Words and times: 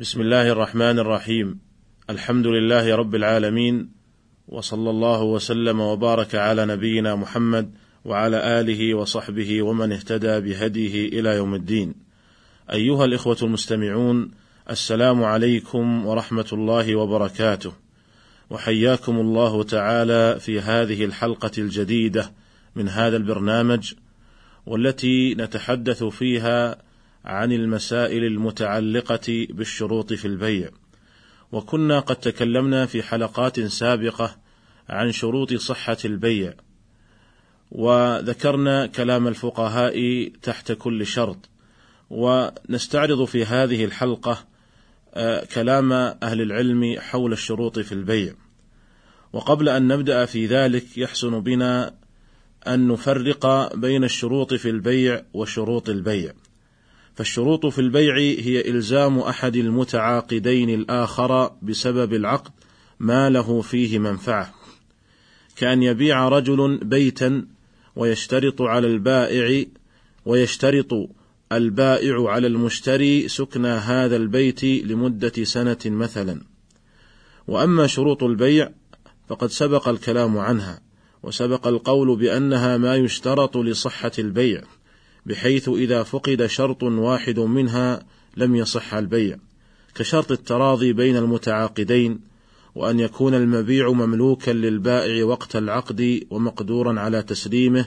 بسم 0.00 0.20
الله 0.20 0.48
الرحمن 0.52 0.98
الرحيم 0.98 1.58
الحمد 2.10 2.46
لله 2.46 2.96
رب 2.96 3.14
العالمين 3.14 3.90
وصلى 4.48 4.90
الله 4.90 5.22
وسلم 5.22 5.80
وبارك 5.80 6.34
على 6.34 6.66
نبينا 6.66 7.14
محمد 7.14 7.74
وعلى 8.04 8.60
اله 8.60 8.94
وصحبه 8.94 9.62
ومن 9.62 9.92
اهتدى 9.92 10.40
بهديه 10.40 11.20
إلى 11.20 11.36
يوم 11.36 11.54
الدين 11.54 11.94
ايها 12.72 13.04
الاخوه 13.04 13.36
المستمعون 13.42 14.30
السلام 14.70 15.24
عليكم 15.24 16.06
ورحمه 16.06 16.48
الله 16.52 16.96
وبركاته 16.96 17.72
وحياكم 18.50 19.20
الله 19.20 19.62
تعالى 19.62 20.40
في 20.40 20.60
هذه 20.60 21.04
الحلقة 21.04 21.52
الجديده 21.58 22.32
من 22.76 22.88
هذا 22.88 23.16
البرنامج 23.16 23.94
والتي 24.66 25.34
نتحدث 25.34 26.04
فيها 26.04 26.89
عن 27.24 27.52
المسائل 27.52 28.24
المتعلقة 28.24 29.46
بالشروط 29.50 30.12
في 30.12 30.24
البيع، 30.24 30.70
وكنا 31.52 32.00
قد 32.00 32.16
تكلمنا 32.16 32.86
في 32.86 33.02
حلقات 33.02 33.60
سابقة 33.60 34.36
عن 34.88 35.12
شروط 35.12 35.54
صحة 35.54 35.98
البيع، 36.04 36.54
وذكرنا 37.70 38.86
كلام 38.86 39.28
الفقهاء 39.28 40.28
تحت 40.42 40.72
كل 40.72 41.06
شرط، 41.06 41.48
ونستعرض 42.10 43.24
في 43.24 43.44
هذه 43.44 43.84
الحلقة 43.84 44.50
آه، 45.14 45.44
كلام 45.44 45.92
أهل 45.92 46.40
العلم 46.40 46.96
حول 46.98 47.32
الشروط 47.32 47.78
في 47.78 47.92
البيع. 47.92 48.34
وقبل 49.32 49.68
أن 49.68 49.88
نبدأ 49.88 50.24
في 50.24 50.46
ذلك 50.46 50.98
يحسن 50.98 51.40
بنا 51.40 51.94
أن 52.66 52.88
نفرق 52.88 53.74
بين 53.76 54.04
الشروط 54.04 54.54
في 54.54 54.70
البيع 54.70 55.22
وشروط 55.34 55.88
البيع. 55.88 56.32
فالشروط 57.14 57.66
في 57.66 57.78
البيع 57.78 58.16
هي 58.16 58.70
إلزام 58.70 59.18
أحد 59.18 59.56
المتعاقدين 59.56 60.70
الآخر 60.70 61.52
بسبب 61.62 62.14
العقد 62.14 62.50
ما 63.00 63.30
له 63.30 63.60
فيه 63.62 63.98
منفعة، 63.98 64.54
كأن 65.56 65.82
يبيع 65.82 66.28
رجل 66.28 66.78
بيتا 66.78 67.46
ويشترط 67.96 68.62
على 68.62 68.86
البائع 68.86 69.64
ويشترط 70.24 71.10
البائع 71.52 72.30
على 72.30 72.46
المشتري 72.46 73.28
سكن 73.28 73.66
هذا 73.66 74.16
البيت 74.16 74.64
لمدة 74.64 75.44
سنة 75.44 75.78
مثلا. 75.86 76.40
وأما 77.48 77.86
شروط 77.86 78.22
البيع 78.22 78.70
فقد 79.28 79.50
سبق 79.50 79.88
الكلام 79.88 80.38
عنها، 80.38 80.80
وسبق 81.22 81.66
القول 81.66 82.16
بأنها 82.16 82.76
ما 82.76 82.96
يشترط 82.96 83.56
لصحة 83.56 84.12
البيع، 84.18 84.62
بحيث 85.26 85.68
إذا 85.68 86.02
فقد 86.02 86.46
شرط 86.46 86.82
واحد 86.82 87.38
منها 87.38 88.06
لم 88.36 88.56
يصح 88.56 88.94
البيع 88.94 89.36
كشرط 89.94 90.32
التراضي 90.32 90.92
بين 90.92 91.16
المتعاقدين 91.16 92.20
وأن 92.74 93.00
يكون 93.00 93.34
المبيع 93.34 93.90
مملوكا 93.90 94.50
للبائع 94.50 95.24
وقت 95.24 95.56
العقد 95.56 96.26
ومقدورا 96.30 97.00
على 97.00 97.22
تسليمه 97.22 97.86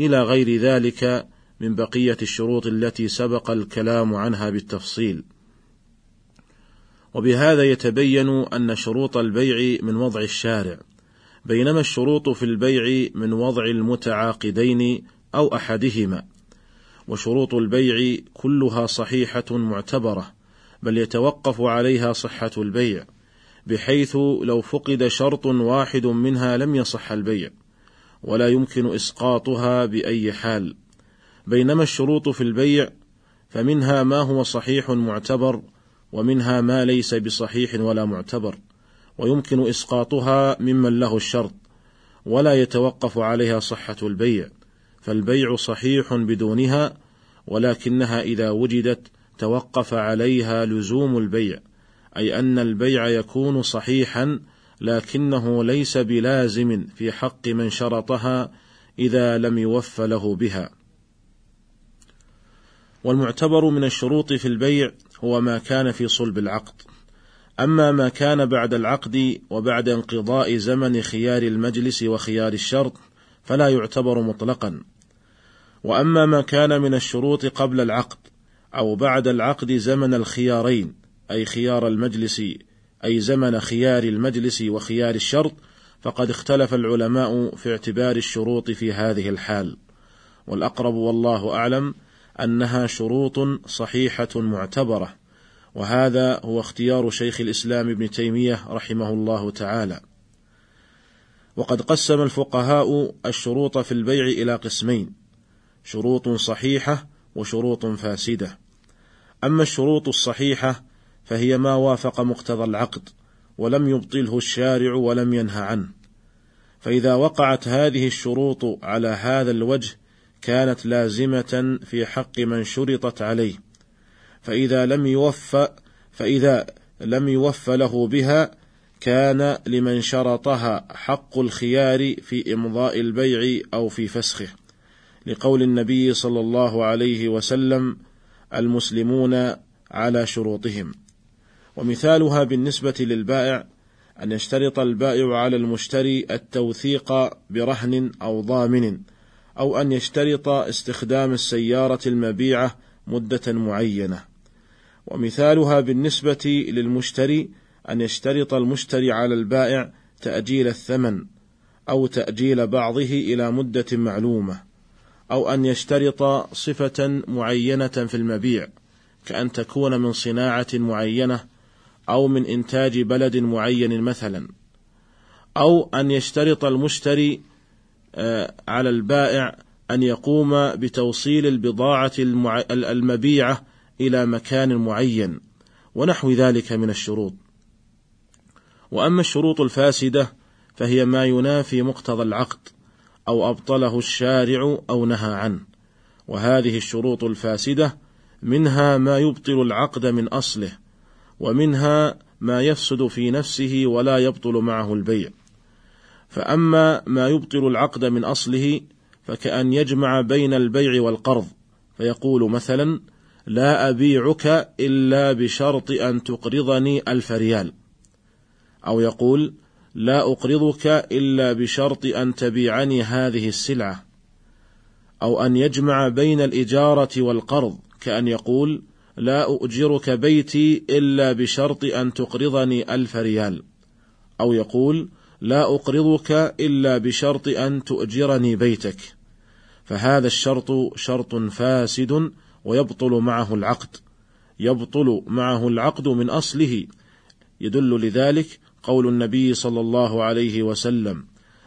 إلى 0.00 0.22
غير 0.22 0.56
ذلك 0.56 1.28
من 1.60 1.74
بقية 1.74 2.16
الشروط 2.22 2.66
التي 2.66 3.08
سبق 3.08 3.50
الكلام 3.50 4.14
عنها 4.14 4.50
بالتفصيل. 4.50 5.24
وبهذا 7.14 7.62
يتبين 7.62 8.28
أن 8.28 8.76
شروط 8.76 9.16
البيع 9.16 9.78
من 9.82 9.96
وضع 9.96 10.20
الشارع، 10.20 10.78
بينما 11.44 11.80
الشروط 11.80 12.28
في 12.28 12.42
البيع 12.42 13.10
من 13.14 13.32
وضع 13.32 13.64
المتعاقدين 13.64 15.04
أو 15.34 15.54
أحدهما، 15.54 16.24
وشروط 17.10 17.54
البيع 17.54 18.20
كلها 18.34 18.86
صحيحة 18.86 19.44
معتبرة، 19.50 20.32
بل 20.82 20.98
يتوقف 20.98 21.60
عليها 21.60 22.12
صحة 22.12 22.50
البيع، 22.58 23.04
بحيث 23.66 24.16
لو 24.42 24.60
فقد 24.60 25.06
شرط 25.06 25.46
واحد 25.46 26.06
منها 26.06 26.56
لم 26.56 26.74
يصح 26.74 27.12
البيع، 27.12 27.50
ولا 28.22 28.48
يمكن 28.48 28.94
إسقاطها 28.94 29.86
بأي 29.86 30.32
حال، 30.32 30.76
بينما 31.46 31.82
الشروط 31.82 32.28
في 32.28 32.40
البيع 32.40 32.90
فمنها 33.48 34.02
ما 34.02 34.18
هو 34.18 34.42
صحيح 34.42 34.90
معتبر، 34.90 35.62
ومنها 36.12 36.60
ما 36.60 36.84
ليس 36.84 37.14
بصحيح 37.14 37.74
ولا 37.74 38.04
معتبر، 38.04 38.58
ويمكن 39.18 39.68
إسقاطها 39.68 40.56
ممن 40.60 41.00
له 41.00 41.16
الشرط، 41.16 41.54
ولا 42.26 42.62
يتوقف 42.62 43.18
عليها 43.18 43.60
صحة 43.60 43.96
البيع. 44.02 44.48
فالبيع 45.02 45.56
صحيح 45.56 46.14
بدونها 46.14 46.96
ولكنها 47.50 48.22
إذا 48.22 48.50
وجدت 48.50 49.10
توقف 49.38 49.94
عليها 49.94 50.64
لزوم 50.64 51.18
البيع 51.18 51.58
أي 52.16 52.38
أن 52.38 52.58
البيع 52.58 53.08
يكون 53.08 53.62
صحيحا 53.62 54.40
لكنه 54.80 55.64
ليس 55.64 55.98
بلازم 55.98 56.86
في 56.94 57.12
حق 57.12 57.48
من 57.48 57.70
شرطها 57.70 58.52
إذا 58.98 59.38
لم 59.38 59.58
يوف 59.58 60.00
له 60.00 60.36
بها. 60.36 60.70
والمعتبر 63.04 63.70
من 63.70 63.84
الشروط 63.84 64.32
في 64.32 64.48
البيع 64.48 64.92
هو 65.24 65.40
ما 65.40 65.58
كان 65.58 65.92
في 65.92 66.08
صلب 66.08 66.38
العقد. 66.38 66.82
أما 67.60 67.92
ما 67.92 68.08
كان 68.08 68.46
بعد 68.46 68.74
العقد 68.74 69.40
وبعد 69.50 69.88
انقضاء 69.88 70.56
زمن 70.56 71.02
خيار 71.02 71.42
المجلس 71.42 72.02
وخيار 72.02 72.52
الشرط 72.52 72.92
فلا 73.44 73.68
يعتبر 73.68 74.22
مطلقا. 74.22 74.82
وأما 75.84 76.26
ما 76.26 76.40
كان 76.40 76.80
من 76.80 76.94
الشروط 76.94 77.46
قبل 77.46 77.80
العقد 77.80 78.18
أو 78.74 78.96
بعد 78.96 79.28
العقد 79.28 79.72
زمن 79.72 80.14
الخيارين 80.14 80.94
أي 81.30 81.44
خيار 81.44 81.86
المجلس 81.86 82.42
أي 83.04 83.20
زمن 83.20 83.60
خيار 83.60 84.02
المجلس 84.02 84.62
وخيار 84.62 85.14
الشرط 85.14 85.52
فقد 86.00 86.30
اختلف 86.30 86.74
العلماء 86.74 87.56
في 87.56 87.72
اعتبار 87.72 88.16
الشروط 88.16 88.70
في 88.70 88.92
هذه 88.92 89.28
الحال. 89.28 89.76
والأقرب 90.46 90.94
والله 90.94 91.54
أعلم 91.54 91.94
أنها 92.40 92.86
شروط 92.86 93.38
صحيحة 93.66 94.28
معتبرة 94.34 95.16
وهذا 95.74 96.40
هو 96.44 96.60
اختيار 96.60 97.10
شيخ 97.10 97.40
الإسلام 97.40 97.88
ابن 97.88 98.10
تيمية 98.10 98.64
رحمه 98.68 99.10
الله 99.10 99.50
تعالى. 99.50 100.00
وقد 101.56 101.80
قسم 101.82 102.22
الفقهاء 102.22 103.14
الشروط 103.26 103.78
في 103.78 103.92
البيع 103.92 104.24
إلى 104.24 104.54
قسمين 104.54 105.19
شروط 105.84 106.28
صحيحة 106.28 107.08
وشروط 107.34 107.86
فاسدة. 107.86 108.58
أما 109.44 109.62
الشروط 109.62 110.08
الصحيحة 110.08 110.84
فهي 111.24 111.58
ما 111.58 111.74
وافق 111.74 112.20
مقتضى 112.20 112.64
العقد 112.64 113.08
ولم 113.58 113.88
يبطله 113.88 114.38
الشارع 114.38 114.94
ولم 114.94 115.34
ينه 115.34 115.60
عنه. 115.60 115.88
فإذا 116.80 117.14
وقعت 117.14 117.68
هذه 117.68 118.06
الشروط 118.06 118.84
على 118.84 119.08
هذا 119.08 119.50
الوجه 119.50 119.96
كانت 120.42 120.86
لازمة 120.86 121.78
في 121.84 122.06
حق 122.06 122.38
من 122.38 122.64
شرطت 122.64 123.22
عليه. 123.22 123.54
فإذا 124.42 124.86
لم 124.86 125.06
يوفى 125.06 125.68
فإذا 126.12 126.66
لم 127.00 127.28
يوف 127.28 127.70
له 127.70 128.06
بها 128.06 128.50
كان 129.00 129.58
لمن 129.66 130.00
شرطها 130.00 130.88
حق 130.94 131.38
الخيار 131.38 132.14
في 132.22 132.54
إمضاء 132.54 133.00
البيع 133.00 133.62
أو 133.74 133.88
في 133.88 134.08
فسخه. 134.08 134.48
لقول 135.26 135.62
النبي 135.62 136.14
صلى 136.14 136.40
الله 136.40 136.84
عليه 136.84 137.28
وسلم 137.28 137.96
المسلمون 138.54 139.54
على 139.90 140.26
شروطهم. 140.26 140.92
ومثالها 141.76 142.44
بالنسبة 142.44 142.94
للبائع 143.00 143.66
أن 144.22 144.32
يشترط 144.32 144.78
البائع 144.78 145.36
على 145.36 145.56
المشتري 145.56 146.26
التوثيق 146.30 147.12
برهن 147.50 148.12
أو 148.22 148.40
ضامن 148.40 148.98
أو 149.58 149.80
أن 149.80 149.92
يشترط 149.92 150.48
استخدام 150.48 151.32
السيارة 151.32 152.00
المبيعة 152.06 152.78
مدة 153.06 153.52
معينة. 153.52 154.24
ومثالها 155.06 155.80
بالنسبة 155.80 156.64
للمشتري 156.68 157.50
أن 157.88 158.00
يشترط 158.00 158.54
المشتري 158.54 159.12
على 159.12 159.34
البائع 159.34 159.92
تأجيل 160.20 160.68
الثمن 160.68 161.24
أو 161.88 162.06
تأجيل 162.06 162.66
بعضه 162.66 163.02
إلى 163.02 163.50
مدة 163.52 163.86
معلومة. 163.92 164.69
أو 165.30 165.50
أن 165.54 165.64
يشترط 165.64 166.22
صفة 166.54 167.22
معينة 167.28 167.88
في 167.88 168.16
المبيع 168.16 168.68
كأن 169.26 169.52
تكون 169.52 170.00
من 170.00 170.12
صناعة 170.12 170.66
معينة 170.74 171.44
أو 172.08 172.28
من 172.28 172.46
إنتاج 172.46 173.00
بلد 173.00 173.36
معين 173.36 174.00
مثلا 174.00 174.48
أو 175.56 175.90
أن 175.94 176.10
يشترط 176.10 176.64
المشتري 176.64 177.40
آه، 178.14 178.54
على 178.68 178.88
البائع 178.88 179.58
أن 179.90 180.02
يقوم 180.02 180.74
بتوصيل 180.74 181.46
البضاعة 181.46 182.12
المبيعة 182.70 183.64
إلى 184.00 184.26
مكان 184.26 184.76
معين 184.76 185.40
ونحو 185.94 186.30
ذلك 186.30 186.72
من 186.72 186.90
الشروط. 186.90 187.34
وأما 188.90 189.20
الشروط 189.20 189.60
الفاسدة 189.60 190.32
فهي 190.76 191.04
ما 191.04 191.24
ينافي 191.24 191.82
مقتضى 191.82 192.22
العقد. 192.22 192.68
أو 193.28 193.50
أبطله 193.50 193.98
الشارع 193.98 194.78
أو 194.90 195.06
نهى 195.06 195.34
عنه. 195.34 195.60
وهذه 196.28 196.76
الشروط 196.76 197.24
الفاسدة 197.24 197.98
منها 198.42 198.98
ما 198.98 199.18
يبطل 199.18 199.62
العقد 199.62 200.06
من 200.06 200.28
أصله 200.28 200.72
ومنها 201.40 202.18
ما 202.40 202.62
يفسد 202.62 203.06
في 203.06 203.30
نفسه 203.30 203.82
ولا 203.86 204.18
يبطل 204.18 204.52
معه 204.52 204.94
البيع. 204.94 205.30
فأما 206.28 207.02
ما 207.06 207.28
يبطل 207.28 207.66
العقد 207.66 208.04
من 208.04 208.24
أصله 208.24 208.80
فكأن 209.22 209.72
يجمع 209.72 210.20
بين 210.20 210.54
البيع 210.54 211.02
والقرض 211.02 211.46
فيقول 211.96 212.50
مثلا 212.50 213.00
لا 213.46 213.88
أبيعك 213.88 214.74
إلا 214.80 215.32
بشرط 215.32 215.90
أن 215.90 216.22
تقرضني 216.22 217.02
ألف 217.08 217.32
ريال 217.32 217.72
أو 218.86 219.00
يقول 219.00 219.54
لا 219.94 220.32
أقرضك 220.32 220.86
إلا 220.86 221.52
بشرط 221.52 222.06
أن 222.06 222.34
تبيعني 222.34 223.02
هذه 223.02 223.48
السلعة 223.48 224.04
أو 225.22 225.46
أن 225.46 225.56
يجمع 225.56 226.08
بين 226.08 226.40
الإجارة 226.40 227.22
والقرض 227.22 227.78
كأن 228.00 228.28
يقول 228.28 228.82
لا 229.16 229.44
أؤجرك 229.44 230.10
بيتي 230.10 230.84
إلا 230.90 231.32
بشرط 231.32 231.84
أن 231.84 232.12
تقرضني 232.12 232.94
ألف 232.94 233.16
ريال 233.16 233.62
أو 234.40 234.52
يقول 234.52 235.08
لا 235.40 235.74
أقرضك 235.74 236.54
إلا 236.60 236.98
بشرط 236.98 237.48
أن 237.48 237.84
تؤجرني 237.84 238.56
بيتك. 238.56 238.96
فهذا 239.84 240.26
الشرط 240.26 240.96
شرط 240.96 241.34
فاسد 241.34 242.32
ويبطل 242.64 243.10
معه 243.10 243.54
العقد 243.54 243.96
يبطل 244.60 245.22
معه 245.26 245.68
العقد 245.68 246.08
من 246.08 246.30
أصله 246.30 246.86
يدل 247.60 248.00
لذلك 248.00 248.58
قول 248.82 249.08
النبي 249.08 249.54
صلى 249.54 249.80
الله 249.80 250.22
عليه 250.22 250.62
وسلم 250.62 251.24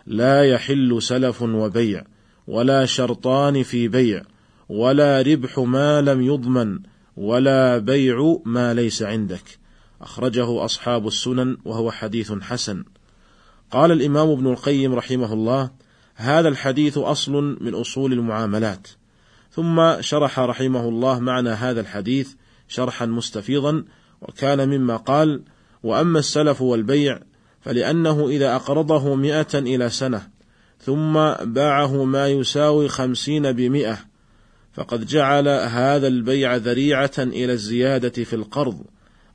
لا 0.08 0.44
يحل 0.44 1.02
سلف 1.02 1.42
وبيع 1.42 2.04
ولا 2.48 2.86
شرطان 2.86 3.64
في 3.64 3.88
بيع 3.88 4.24
ولا 4.70 5.22
ربح 5.22 5.60
ما 5.60 6.02
لم 6.02 6.22
يضمن 6.22 6.80
ولا 7.18 7.78
بيع 7.78 8.38
ما 8.46 8.74
ليس 8.74 9.04
عندك. 9.04 9.60
أخرجه 10.02 10.66
أصحاب 10.66 11.08
السنن 11.08 11.58
وهو 11.66 11.92
حديث 11.92 12.32
حسن. 12.32 12.84
قال 13.72 13.92
الإمام 13.92 14.30
ابن 14.30 14.48
القيم 14.48 14.94
رحمه 14.94 15.34
الله 15.34 15.72
هذا 16.16 16.50
الحديث 16.50 16.98
أصل 16.98 17.58
من 17.62 17.76
أصول 17.76 18.14
المعاملات. 18.14 18.88
ثم 19.52 20.02
شرح 20.02 20.40
رحمه 20.40 20.90
الله 20.90 21.20
معنى 21.20 21.50
هذا 21.50 21.82
الحديث 21.82 22.34
شرحا 22.68 23.06
مستفيضا 23.06 23.84
وكان 24.22 24.70
مما 24.70 24.98
قال 24.98 25.44
وأما 25.84 26.20
السلف 26.20 26.62
والبيع 26.62 27.20
فلأنه 27.62 28.30
إذا 28.30 28.56
أقرضه 28.56 29.16
مئة 29.16 29.60
إلى 29.60 29.90
سنة 29.90 30.28
ثم 30.80 31.14
باعه 31.34 32.04
ما 32.04 32.28
يساوي 32.28 32.88
خمسين 32.88 33.52
بمئة 33.52 33.98
فقد 34.74 35.06
جعل 35.06 35.48
هذا 35.48 36.08
البيع 36.08 36.56
ذريعة 36.56 37.12
إلى 37.18 37.54
الزيادة 37.54 38.24
في 38.24 38.36
القرض 38.36 38.82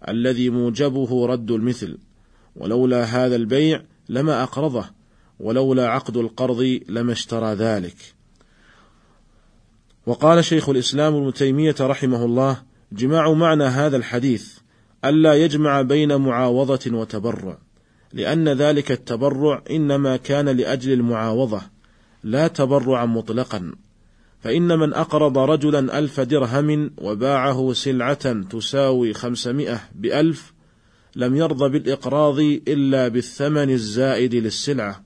الذي 0.09 0.51
موجبه 0.51 1.27
رد 1.27 1.51
المثل 1.51 1.99
ولولا 2.57 3.05
هذا 3.05 3.37
البيع 3.37 3.83
لما 4.09 4.43
أقرضه 4.43 4.85
ولولا 5.41 5.89
عقد 5.89 6.17
القرض 6.17 6.81
لما 6.89 7.13
اشترى 7.13 7.55
ذلك. 7.55 7.97
وقال 10.07 10.45
شيخ 10.45 10.69
الإسلام 10.69 11.15
ابن 11.15 11.33
تيمية 11.33 11.75
رحمه 11.81 12.25
الله 12.25 12.63
جماع 12.93 13.33
معنى 13.33 13.65
هذا 13.65 13.97
الحديث 13.97 14.58
ألا 15.05 15.35
يجمع 15.35 15.83
بين 15.83 16.17
معاوضة 16.17 16.81
وتبرع 16.87 17.59
لأن 18.13 18.49
ذلك 18.49 18.93
التبرع 18.93 19.63
إنما 19.71 20.17
كان 20.17 20.49
لأجل 20.49 20.93
المعاوضة 20.93 21.61
لا 22.25 22.49
تبرعا 22.49 23.07
مطلقا 23.07 23.73
فإن 24.41 24.79
من 24.79 24.95
أقرض 24.95 25.39
رجلا 25.39 25.99
ألف 25.99 26.21
درهم 26.21 26.91
وباعه 26.99 27.73
سلعة 27.73 28.43
تساوي 28.43 29.15
خمسمائة 29.15 29.81
بألف 29.95 30.53
لم 31.17 31.37
يرضى 31.37 31.69
بالإقراض 31.69 32.39
إلا 32.69 33.09
بالثمن 33.09 33.71
الزائد 33.71 34.35
للسلعة 34.35 35.05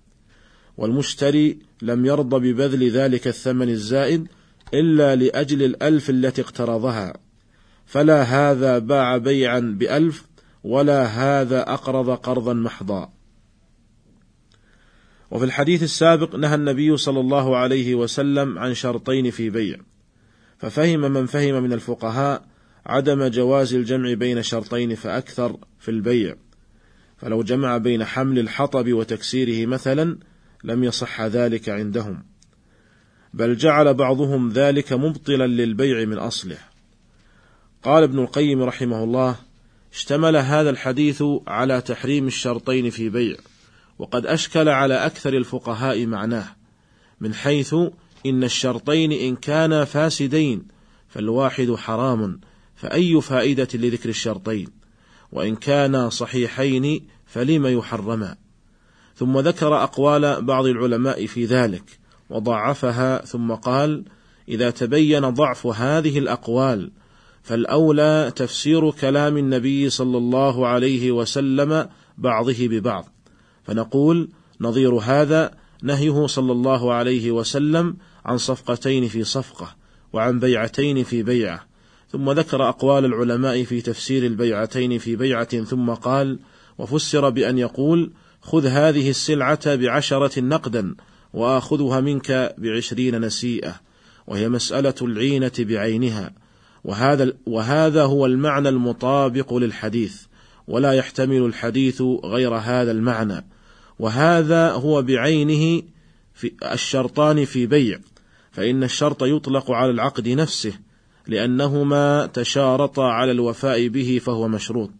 والمشتري 0.77 1.59
لم 1.83 2.07
يرضى 2.07 2.53
ببذل 2.53 2.91
ذلك 2.91 3.27
الثمن 3.29 3.69
الزائد 3.69 4.27
إلا 4.75 5.17
لأجل 5.17 5.63
الألف 5.63 6.11
التي 6.11 6.43
اقترضها. 6.43 7.15
فلا 7.87 8.23
هذا 8.23 8.79
باع 8.79 9.17
بيعا 9.17 9.61
بألف 9.61 10.25
ولا 10.65 11.05
هذا 11.05 11.73
أقرض 11.73 12.11
قرضا 12.11 12.53
محضا. 12.53 13.13
وفي 15.31 15.45
الحديث 15.45 15.83
السابق 15.83 16.35
نهى 16.35 16.55
النبي 16.55 16.97
صلى 16.97 17.21
الله 17.21 17.57
عليه 17.57 17.95
وسلم 17.95 18.59
عن 18.59 18.75
شرطين 18.75 19.31
في 19.31 19.51
بيع. 19.51 19.77
ففهم 20.59 21.01
من 21.01 21.27
فهم 21.27 21.63
من 21.63 21.73
الفقهاء 21.73 22.45
عدم 22.87 23.27
جواز 23.27 23.75
الجمع 23.75 24.15
بين 24.15 24.43
شرطين 24.43 24.95
فأكثر 24.95 25.57
في 25.79 25.91
البيع. 25.91 26.35
فلو 27.17 27.43
جمع 27.43 27.79
بين 27.79 28.05
حمل 28.05 28.39
الحطب 28.39 28.93
وتكسيره 28.93 29.67
مثلا 29.67 30.19
لم 30.65 30.85
يصح 30.85 31.21
ذلك 31.21 31.69
عندهم. 31.69 32.25
بل 33.35 33.57
جعل 33.57 33.95
بعضهم 33.95 34.49
ذلك 34.49 34.93
مبطلا 34.93 35.47
للبيع 35.47 36.05
من 36.05 36.19
أصله. 36.19 36.72
قال 37.83 38.03
ابن 38.03 38.19
القيم 38.19 38.63
رحمه 38.63 39.05
الله 39.05 39.37
اشتمل 39.93 40.37
هذا 40.37 40.71
الحديث 40.71 41.25
على 41.47 41.81
تحريم 41.81 42.27
الشرطين 42.27 42.91
في 42.91 43.09
بيع 43.09 43.37
وقد 43.99 44.27
أشكل 44.27 44.69
على 44.69 44.95
أكثر 45.07 45.35
الفقهاء 45.35 46.07
معناه 46.07 46.47
من 47.21 47.35
حيث 47.35 47.75
إن 48.27 48.45
الشرطين 48.45 49.13
إن 49.13 49.37
كانا 49.37 49.85
فاسدين 49.85 50.63
فالواحد 51.09 51.75
حرام 51.75 52.41
فأي 52.77 53.21
فائدة 53.21 53.69
لذكر 53.75 54.09
الشرطين؟ 54.09 54.69
وإن 55.33 55.57
كانا 55.57 56.09
صحيحين 56.09 57.07
فلم 57.27 57.67
يحرما. 57.67 58.37
ثم 59.15 59.39
ذكر 59.39 59.83
أقوال 59.83 60.43
بعض 60.45 60.67
العلماء 60.67 61.27
في 61.27 61.45
ذلك 61.45 61.99
وضعفها 62.31 63.25
ثم 63.25 63.53
قال 63.53 64.05
إذا 64.49 64.71
تبين 64.71 65.31
ضعف 65.31 65.67
هذه 65.67 66.19
الأقوال 66.19 66.91
فالأولى 67.43 68.33
تفسير 68.37 68.91
كلام 68.91 69.37
النبي 69.37 69.91
صلى 69.91 70.19
الله 70.19 70.67
عليه 70.67 71.13
وسلم 71.13 71.89
بعضه 72.19 72.69
ببعض. 72.69 73.09
فنقول 73.63 74.29
نظير 74.61 74.95
هذا 74.95 75.51
نهيه 75.83 76.27
صلى 76.27 76.53
الله 76.53 76.93
عليه 76.93 77.31
وسلم 77.31 77.97
عن 78.25 78.39
صفقتين 78.39 79.09
في 79.09 79.25
صفقة 79.25 79.77
وعن 80.13 80.39
بيعتين 80.39 81.05
في 81.05 81.23
بيعة. 81.23 81.67
ثم 82.13 82.31
ذكر 82.31 82.69
أقوال 82.69 83.05
العلماء 83.05 83.65
في 83.65 83.81
تفسير 83.81 84.27
البيعتين 84.27 84.99
في 84.99 85.17
بيعة 85.17 85.65
ثم 85.65 85.91
قال 85.91 86.39
وفسر 86.79 87.31
بأن 87.31 87.59
يقول 87.59 88.11
خذ 88.43 88.67
هذه 88.67 89.11
السلعة 89.11 89.75
بعشرة 89.75 90.41
نقدا 90.41 90.95
وآخذها 91.33 92.01
منك 92.01 92.55
بعشرين 92.59 93.21
نسيئة 93.21 93.81
وهي 94.27 94.49
مسألة 94.49 94.95
العينة 95.03 95.53
بعينها. 95.59 96.42
وهذا 96.85 97.33
وهذا 97.47 98.03
هو 98.03 98.27
المعنى 98.27 98.69
المطابق 98.69 99.55
للحديث 99.55 100.23
ولا 100.69 100.93
يحتمل 100.93 101.43
الحديث 101.43 102.03
غير 102.25 102.55
هذا 102.55 102.91
المعنى. 102.91 103.47
وهذا 103.99 104.71
هو 104.71 105.03
بعينه 105.03 105.83
في 106.35 106.53
الشرطان 106.73 107.45
في 107.45 107.67
بيع 107.67 107.99
فإن 108.51 108.85
الشرط 108.85 109.23
يطلق 109.23 109.71
على 109.71 109.91
العقد 109.91 110.29
نفسه 110.29 110.73
لأنهما 111.27 112.27
تشارطا 112.27 113.05
على 113.05 113.33
الوفاء 113.33 113.89
به 113.89 114.21
فهو 114.25 114.49
مشروط. 114.49 114.91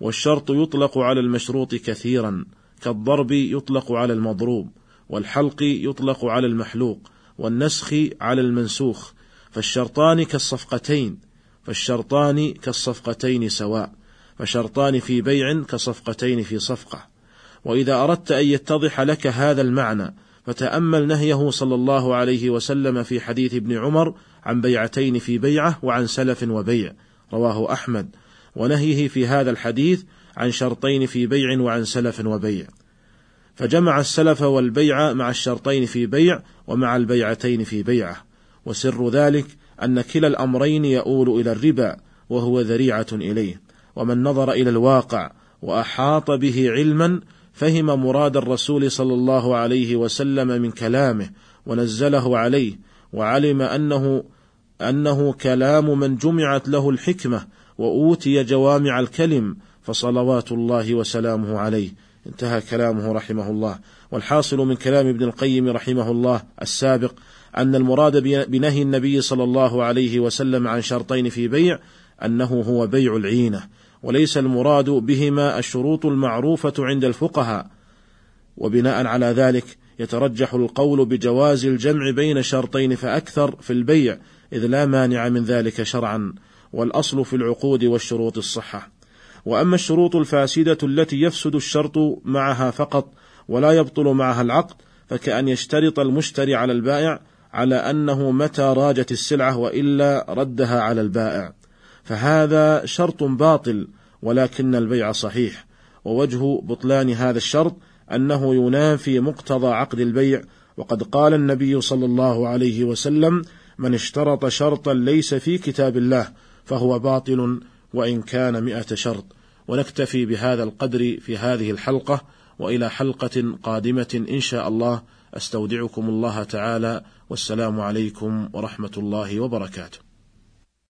والشرط 0.00 0.50
يطلق 0.50 0.98
على 0.98 1.20
المشروط 1.20 1.74
كثيرا 1.74 2.44
كالضرب 2.82 3.32
يطلق 3.32 3.92
على 3.92 4.12
المضروب 4.12 4.70
والحلق 5.08 5.62
يطلق 5.62 6.24
على 6.24 6.46
المحلوق 6.46 6.98
والنسخ 7.38 7.94
على 8.20 8.40
المنسوخ 8.40 9.12
فالشرطان 9.50 10.22
كالصفقتين 10.22 11.18
فالشرطان 11.64 12.52
كالصفقتين 12.52 13.48
سواء 13.48 13.92
فشرطان 14.38 15.00
في 15.00 15.20
بيع 15.20 15.62
كصفقتين 15.62 16.42
في 16.42 16.58
صفقة. 16.58 17.06
وإذا 17.64 17.94
أردت 17.94 18.32
أن 18.32 18.46
يتضح 18.46 19.00
لك 19.00 19.26
هذا 19.26 19.62
المعنى 19.62 20.14
فتأمل 20.46 21.06
نهيه 21.06 21.50
صلى 21.50 21.74
الله 21.74 22.14
عليه 22.14 22.50
وسلم 22.50 23.02
في 23.02 23.20
حديث 23.20 23.54
ابن 23.54 23.78
عمر 23.78 24.14
عن 24.44 24.60
بيعتين 24.60 25.18
في 25.18 25.38
بيعة 25.38 25.78
وعن 25.82 26.06
سلف 26.06 26.42
وبيع 26.42 26.92
رواه 27.32 27.72
أحمد. 27.72 28.08
ونهيه 28.56 29.08
في 29.08 29.26
هذا 29.26 29.50
الحديث 29.50 30.02
عن 30.36 30.50
شرطين 30.50 31.06
في 31.06 31.26
بيع 31.26 31.60
وعن 31.60 31.84
سلف 31.84 32.26
وبيع. 32.26 32.66
فجمع 33.54 34.00
السلف 34.00 34.42
والبيع 34.42 35.12
مع 35.12 35.30
الشرطين 35.30 35.86
في 35.86 36.06
بيع 36.06 36.42
ومع 36.66 36.96
البيعتين 36.96 37.64
في 37.64 37.82
بيعة. 37.82 38.27
وسر 38.68 39.08
ذلك 39.08 39.46
أن 39.82 40.00
كلا 40.00 40.28
الأمرين 40.28 40.84
يؤول 40.84 41.40
إلى 41.40 41.52
الربا 41.52 41.96
وهو 42.30 42.60
ذريعة 42.60 43.06
إليه. 43.12 43.60
ومن 43.96 44.22
نظر 44.22 44.52
إلى 44.52 44.70
الواقع 44.70 45.32
وأحاط 45.62 46.30
به 46.30 46.70
علما 46.70 47.20
فهم 47.52 47.86
مراد 47.86 48.36
الرسول 48.36 48.90
صلى 48.90 49.14
الله 49.14 49.56
عليه 49.56 49.96
وسلم 49.96 50.48
من 50.48 50.70
كلامه 50.70 51.30
ونزله 51.66 52.38
عليه 52.38 52.78
وعلم 53.12 53.62
أنه 53.62 54.24
أنه 54.80 55.32
كلام 55.32 55.98
من 55.98 56.16
جمعت 56.16 56.68
له 56.68 56.90
الحكمة 56.90 57.46
وأوتي 57.78 58.44
جوامع 58.44 59.00
الكلم 59.00 59.56
فصلوات 59.82 60.52
الله 60.52 60.94
وسلامه 60.94 61.58
عليه. 61.58 61.90
انتهى 62.26 62.60
كلامه 62.60 63.12
رحمه 63.12 63.50
الله. 63.50 63.78
والحاصل 64.12 64.56
من 64.56 64.74
كلام 64.74 65.06
ابن 65.06 65.24
القيم 65.24 65.68
رحمه 65.68 66.10
الله 66.10 66.42
السابق 66.62 67.12
أن 67.56 67.74
المراد 67.74 68.16
بنهي 68.50 68.82
النبي 68.82 69.20
صلى 69.20 69.44
الله 69.44 69.84
عليه 69.84 70.20
وسلم 70.20 70.68
عن 70.68 70.82
شرطين 70.82 71.28
في 71.28 71.48
بيع 71.48 71.78
أنه 72.24 72.64
هو 72.66 72.86
بيع 72.86 73.16
العينة 73.16 73.68
وليس 74.02 74.38
المراد 74.38 74.90
بهما 74.90 75.58
الشروط 75.58 76.06
المعروفة 76.06 76.72
عند 76.78 77.04
الفقهاء. 77.04 77.70
وبناء 78.56 79.06
على 79.06 79.26
ذلك 79.26 79.64
يترجح 79.98 80.54
القول 80.54 81.06
بجواز 81.06 81.66
الجمع 81.66 82.10
بين 82.10 82.42
شرطين 82.42 82.94
فأكثر 82.94 83.56
في 83.60 83.72
البيع 83.72 84.18
إذ 84.52 84.66
لا 84.66 84.86
مانع 84.86 85.28
من 85.28 85.44
ذلك 85.44 85.82
شرعا 85.82 86.34
والأصل 86.72 87.24
في 87.24 87.36
العقود 87.36 87.84
والشروط 87.84 88.38
الصحة. 88.38 88.92
وأما 89.44 89.74
الشروط 89.74 90.16
الفاسدة 90.16 90.78
التي 90.82 91.20
يفسد 91.20 91.54
الشرط 91.54 91.98
معها 92.24 92.70
فقط 92.70 93.14
ولا 93.48 93.72
يبطل 93.72 94.04
معها 94.04 94.42
العقد 94.42 94.74
فكأن 95.08 95.48
يشترط 95.48 95.98
المشتري 95.98 96.54
على 96.54 96.72
البائع 96.72 97.20
على 97.52 97.74
أنه 97.74 98.30
متى 98.30 98.62
راجت 98.62 99.12
السلعة 99.12 99.56
وإلا 99.56 100.26
ردها 100.28 100.80
على 100.80 101.00
البائع. 101.00 101.52
فهذا 102.04 102.86
شرط 102.86 103.22
باطل 103.22 103.88
ولكن 104.22 104.74
البيع 104.74 105.12
صحيح. 105.12 105.66
ووجه 106.04 106.60
بطلان 106.62 107.10
هذا 107.10 107.38
الشرط 107.38 107.76
أنه 108.12 108.54
ينافي 108.54 109.20
مقتضى 109.20 109.66
عقد 109.66 110.00
البيع. 110.00 110.42
وقد 110.76 111.02
قال 111.02 111.34
النبي 111.34 111.80
صلى 111.80 112.04
الله 112.04 112.48
عليه 112.48 112.84
وسلم 112.84 113.42
من 113.78 113.94
اشترط 113.94 114.46
شرطا 114.46 114.94
ليس 114.94 115.34
في 115.34 115.58
كتاب 115.58 115.96
الله 115.96 116.28
فهو 116.64 116.98
باطل 116.98 117.60
وإن 117.94 118.22
كان 118.22 118.64
مئة 118.64 118.94
شرط. 118.94 119.24
ونكتفي 119.68 120.26
بهذا 120.26 120.62
القدر 120.62 121.16
في 121.20 121.36
هذه 121.36 121.70
الحلقة 121.70 122.20
وإلى 122.58 122.90
حلقة 122.90 123.54
قادمة 123.62 124.26
إن 124.30 124.40
شاء 124.40 124.68
الله. 124.68 125.02
أستودعكم 125.34 126.08
الله 126.08 126.42
تعالى 126.42 127.02
والسلام 127.30 127.80
عليكم 127.80 128.48
ورحمة 128.52 128.90
الله 128.96 129.40
وبركاته. 129.40 130.07